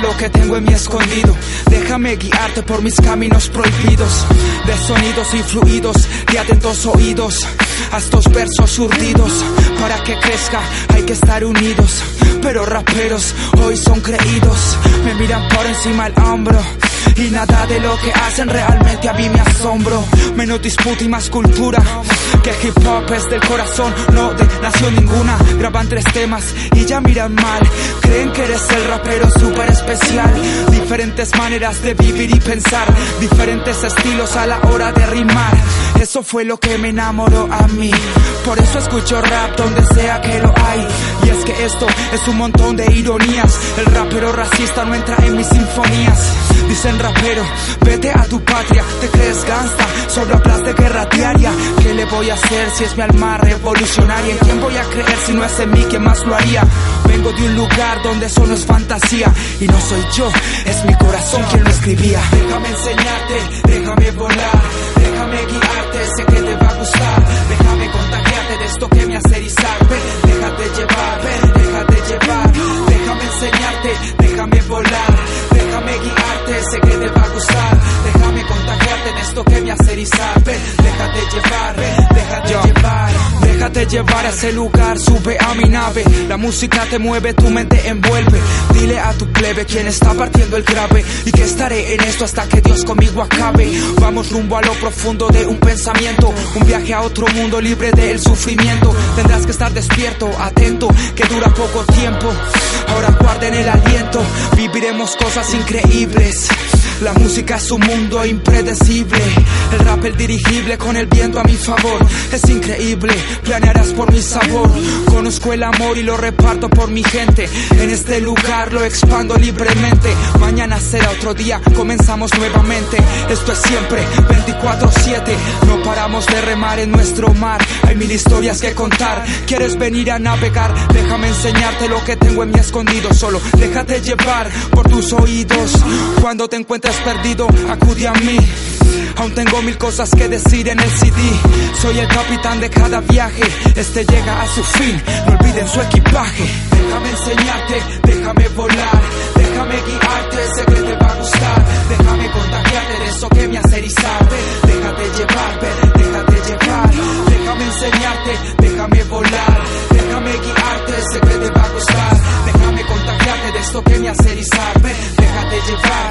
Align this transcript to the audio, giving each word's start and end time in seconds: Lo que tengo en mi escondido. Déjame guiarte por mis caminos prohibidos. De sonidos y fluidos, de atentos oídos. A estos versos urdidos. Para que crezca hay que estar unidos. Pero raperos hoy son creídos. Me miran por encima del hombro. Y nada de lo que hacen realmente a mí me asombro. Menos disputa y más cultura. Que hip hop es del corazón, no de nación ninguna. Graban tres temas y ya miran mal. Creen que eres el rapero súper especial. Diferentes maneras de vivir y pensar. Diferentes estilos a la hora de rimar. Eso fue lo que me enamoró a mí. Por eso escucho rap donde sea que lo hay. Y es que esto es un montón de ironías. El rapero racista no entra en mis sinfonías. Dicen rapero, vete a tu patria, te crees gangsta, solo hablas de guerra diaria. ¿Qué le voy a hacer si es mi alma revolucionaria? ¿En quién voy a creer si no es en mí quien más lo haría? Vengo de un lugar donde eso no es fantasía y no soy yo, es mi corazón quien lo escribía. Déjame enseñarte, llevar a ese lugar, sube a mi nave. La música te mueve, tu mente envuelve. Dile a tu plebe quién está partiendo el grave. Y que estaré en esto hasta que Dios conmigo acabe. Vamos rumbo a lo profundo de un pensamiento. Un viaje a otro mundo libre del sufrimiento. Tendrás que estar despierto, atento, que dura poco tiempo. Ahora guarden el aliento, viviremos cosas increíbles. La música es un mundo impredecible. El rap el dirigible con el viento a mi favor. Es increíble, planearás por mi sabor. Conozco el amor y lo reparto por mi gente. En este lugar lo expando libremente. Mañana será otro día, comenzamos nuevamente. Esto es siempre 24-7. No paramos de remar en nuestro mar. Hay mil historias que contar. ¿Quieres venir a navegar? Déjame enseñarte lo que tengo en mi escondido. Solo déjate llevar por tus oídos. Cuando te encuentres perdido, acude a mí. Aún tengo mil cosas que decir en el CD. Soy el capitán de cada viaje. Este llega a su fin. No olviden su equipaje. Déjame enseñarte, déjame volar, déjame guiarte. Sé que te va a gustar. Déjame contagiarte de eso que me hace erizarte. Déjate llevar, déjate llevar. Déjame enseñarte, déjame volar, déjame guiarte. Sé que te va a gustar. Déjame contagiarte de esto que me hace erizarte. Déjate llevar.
Lo 0.00 0.16
que 0.16 0.30
tengo 0.30 0.56
en 0.56 0.64
mi 0.64 0.72
escondido. 0.72 1.36
Déjame 1.68 2.16
guiarte 2.16 2.62
por 2.62 2.82
mis 2.82 2.94
caminos 3.00 3.48
prohibidos. 3.48 4.26
De 4.66 4.76
sonidos 4.86 5.34
y 5.34 5.42
fluidos, 5.42 5.96
de 6.30 6.38
atentos 6.38 6.86
oídos. 6.86 7.38
A 7.92 7.98
estos 7.98 8.30
versos 8.30 8.78
urdidos. 8.78 9.32
Para 9.80 10.02
que 10.02 10.18
crezca 10.18 10.60
hay 10.94 11.02
que 11.02 11.12
estar 11.12 11.44
unidos. 11.44 12.02
Pero 12.40 12.64
raperos 12.64 13.34
hoy 13.62 13.76
son 13.76 14.00
creídos. 14.00 14.78
Me 15.04 15.14
miran 15.14 15.48
por 15.48 15.66
encima 15.66 16.08
del 16.08 16.24
hombro. 16.24 16.58
Y 17.16 17.30
nada 17.30 17.66
de 17.66 17.80
lo 17.80 17.96
que 17.98 18.12
hacen 18.12 18.48
realmente 18.48 19.08
a 19.08 19.12
mí 19.12 19.28
me 19.28 19.40
asombro. 19.40 20.04
Menos 20.34 20.62
disputa 20.62 21.04
y 21.04 21.08
más 21.08 21.28
cultura. 21.28 21.78
Que 22.42 22.50
hip 22.66 22.76
hop 22.86 23.12
es 23.12 23.28
del 23.30 23.40
corazón, 23.40 23.94
no 24.12 24.32
de 24.34 24.44
nación 24.60 24.94
ninguna. 24.94 25.38
Graban 25.58 25.88
tres 25.88 26.04
temas 26.12 26.54
y 26.74 26.84
ya 26.84 27.00
miran 27.00 27.34
mal. 27.34 27.60
Creen 28.00 28.32
que 28.32 28.44
eres 28.44 28.68
el 28.70 28.88
rapero 28.88 29.30
súper 29.30 29.70
especial. 29.70 30.32
Diferentes 30.70 31.36
maneras 31.36 31.82
de 31.82 31.94
vivir 31.94 32.34
y 32.34 32.40
pensar. 32.40 32.86
Diferentes 33.20 33.82
estilos 33.84 34.36
a 34.36 34.46
la 34.46 34.60
hora 34.60 34.92
de 34.92 35.06
rimar. 35.06 35.56
Eso 36.02 36.24
fue 36.24 36.44
lo 36.44 36.58
que 36.58 36.78
me 36.78 36.88
enamoró 36.88 37.48
a 37.48 37.68
mí. 37.68 37.92
Por 38.44 38.58
eso 38.58 38.80
escucho 38.80 39.22
rap 39.22 39.56
donde 39.56 39.84
sea 39.94 40.20
que 40.20 40.40
lo 40.40 40.52
hay. 40.66 40.84
Y 41.24 41.28
es 41.28 41.44
que 41.44 41.64
esto 41.64 41.86
es 42.12 42.26
un 42.26 42.38
montón 42.38 42.74
de 42.74 42.92
ironías. 42.92 43.56
El 43.78 43.86
rapero 43.86 44.32
racista 44.32 44.84
no 44.84 44.96
entra 44.96 45.16
en 45.24 45.36
mis 45.36 45.46
sinfonías. 45.46 46.32
Dicen 46.68 46.98
rapero, 46.98 47.44
vete 47.82 48.10
a 48.10 48.24
tu 48.24 48.40
patria, 48.40 48.82
te 49.00 49.08
crees 49.08 49.44
gangsta, 49.44 49.86
solo 50.08 50.34
hablas 50.36 50.64
de 50.64 50.72
guerra 50.72 51.06
diaria. 51.06 51.50
¿Qué 51.82 51.94
le 51.94 52.04
voy 52.06 52.30
a 52.30 52.34
hacer 52.34 52.70
si 52.70 52.84
es 52.84 52.96
mi 52.96 53.02
alma 53.02 53.36
revolucionaria? 53.36 54.32
¿En 54.32 54.38
quién 54.38 54.60
voy 54.60 54.76
a 54.76 54.84
creer 54.84 55.18
si 55.26 55.32
no 55.32 55.44
es 55.44 55.60
en 55.60 55.70
mí 55.70 55.84
quien 55.88 56.02
más 56.02 56.24
lo 56.24 56.34
haría? 56.34 56.64
Vengo 57.06 57.30
de 57.32 57.44
un 57.44 57.56
lugar 57.56 58.02
donde 58.02 58.26
eso 58.26 58.46
no 58.46 58.54
es 58.54 58.64
fantasía 58.64 59.32
y 59.60 59.66
no 59.66 59.78
soy 59.80 60.02
yo, 60.16 60.30
es 60.64 60.84
mi 60.84 60.94
corazón 60.94 61.42
quien 61.50 61.62
lo 61.62 61.70
escribía. 61.70 62.20
Déjame 62.32 62.68
enseñarte, 62.68 63.71
llevar 84.04 84.26
a 84.26 84.30
ese 84.30 84.52
lugar, 84.52 84.98
sube 84.98 85.36
a 85.38 85.54
mi 85.54 85.68
nave. 85.68 86.04
La 86.28 86.36
música 86.36 86.84
te 86.88 86.98
mueve, 86.98 87.34
tu 87.34 87.48
mente 87.50 87.88
envuelve. 87.88 88.40
Dile 88.74 88.98
a 88.98 89.12
tu 89.12 89.26
plebe 89.32 89.64
quién 89.64 89.86
está 89.86 90.12
partiendo 90.14 90.56
el 90.56 90.62
grave. 90.62 91.04
Y 91.24 91.30
que 91.30 91.44
estaré 91.44 91.94
en 91.94 92.00
esto 92.02 92.24
hasta 92.24 92.48
que 92.48 92.60
Dios 92.60 92.84
conmigo 92.84 93.22
acabe. 93.22 93.70
Vamos 94.00 94.30
rumbo 94.30 94.56
a 94.56 94.62
lo 94.62 94.72
profundo 94.74 95.28
de 95.28 95.46
un 95.46 95.58
pensamiento. 95.58 96.32
Un 96.54 96.66
viaje 96.66 96.94
a 96.94 97.02
otro 97.02 97.26
mundo 97.28 97.60
libre 97.60 97.92
del 97.92 98.18
sufrimiento. 98.20 98.94
Tendrás 99.16 99.44
que 99.46 99.52
estar 99.52 99.72
despierto, 99.72 100.28
atento, 100.38 100.88
que 101.14 101.24
dura 101.24 101.52
poco 101.54 101.84
tiempo. 101.84 102.32
Ahora 102.88 103.10
guarden 103.20 103.54
el 103.54 103.68
aliento, 103.68 104.20
viviremos 104.56 105.16
cosas 105.16 105.52
increíbles. 105.54 106.48
La 107.02 107.12
música 107.14 107.56
es 107.56 107.68
un 107.72 107.80
mundo 107.80 108.24
impredecible. 108.24 109.18
El 109.72 109.78
rap 109.80 110.04
el 110.04 110.16
dirigible 110.16 110.78
con 110.78 110.96
el 110.96 111.06
viento 111.06 111.40
a 111.40 111.42
mi 111.42 111.54
favor. 111.54 111.98
Es 112.30 112.48
increíble, 112.48 113.12
planearás 113.42 113.88
por 113.88 114.12
mi 114.12 114.22
sabor. 114.22 114.70
Conozco 115.06 115.52
el 115.52 115.64
amor 115.64 115.98
y 115.98 116.04
lo 116.04 116.16
reparto 116.16 116.70
por 116.70 116.92
mi 116.92 117.02
gente. 117.02 117.48
En 117.72 117.90
este 117.90 118.20
lugar 118.20 118.72
lo 118.72 118.84
expando 118.84 119.36
libremente. 119.36 120.14
Mañana 120.38 120.78
será 120.78 121.10
otro 121.10 121.34
día, 121.34 121.60
comenzamos 121.74 122.30
nuevamente. 122.38 122.98
Esto 123.28 123.50
es 123.50 123.58
siempre 123.58 124.04
24-7. 124.28 125.34
No 125.66 125.82
paramos 125.82 126.24
de 126.26 126.40
remar 126.40 126.78
en 126.78 126.92
nuestro 126.92 127.34
mar. 127.34 127.60
Hay 127.82 127.96
mil 127.96 128.12
historias 128.12 128.60
que 128.60 128.74
contar. 128.74 129.24
¿Quieres 129.48 129.76
venir 129.76 130.12
a 130.12 130.20
navegar? 130.20 130.72
Déjame 130.92 131.28
enseñarte 131.28 131.88
lo 131.88 132.04
que 132.04 132.16
tengo 132.16 132.44
en 132.44 132.52
mi 132.52 132.60
escondido. 132.60 133.12
Solo 133.12 133.40
déjate 133.58 134.00
llevar 134.02 134.48
por 134.70 134.88
tus 134.88 135.12
oídos. 135.12 135.82
Cuando 136.20 136.48
te 136.48 136.56
encuentres 136.56 136.91
perdido, 136.96 137.46
acude 137.68 138.06
a 138.06 138.12
mí. 138.12 138.38
Aún 139.16 139.32
tengo 139.34 139.62
mil 139.62 139.76
cosas 139.78 140.10
que 140.10 140.28
decir 140.28 140.68
en 140.68 140.80
el 140.80 140.90
CD. 140.90 141.20
Soy 141.80 141.98
el 141.98 142.08
capitán 142.08 142.60
de 142.60 142.70
cada 142.70 143.00
viaje. 143.00 143.42
Este 143.76 144.04
llega 144.04 144.42
a 144.42 144.46
su 144.46 144.62
fin. 144.64 145.02
No 145.26 145.38
olviden 145.38 145.68
su 145.68 145.80
equipaje. 145.80 146.44
Déjame 146.70 147.10
enseñarte, 147.10 147.82
déjame 148.04 148.48
volar, 148.48 149.02
déjame 149.34 149.76
guiarte. 149.86 150.36
Sé 150.56 150.64
que 150.64 150.74
te 150.74 150.96
va 150.96 151.06
a 151.06 151.14
gustar. 151.16 151.66
Déjame 151.88 152.30
contagiarte 152.30 152.98
de 152.98 153.08
eso 153.10 153.28
que 153.28 153.48
me 153.48 153.58
hace 153.58 153.78
erizarte. 153.78 154.36
Déjate 154.66 155.02
llevar, 155.18 155.60
déjate 155.96 156.36
llevar. 156.48 156.90
Déjame 157.26 157.64
enseñarte, 157.64 158.38
déjame 158.58 159.04
volar, 159.04 159.62
déjame 159.90 160.32
guiarte. 160.32 160.94
Sé 161.12 161.20
que 161.20 161.34
te 161.38 161.50
va 161.50 161.64
a 161.64 161.68
gustar. 161.68 162.20
Déjame 162.46 162.86
contagiarte 162.86 163.52
de 163.52 163.58
esto 163.58 163.84
que 163.84 163.98
me 163.98 164.08
hace 164.08 164.32
erizarte. 164.32 164.88
Déjate 165.16 165.56
llevar. 165.66 166.01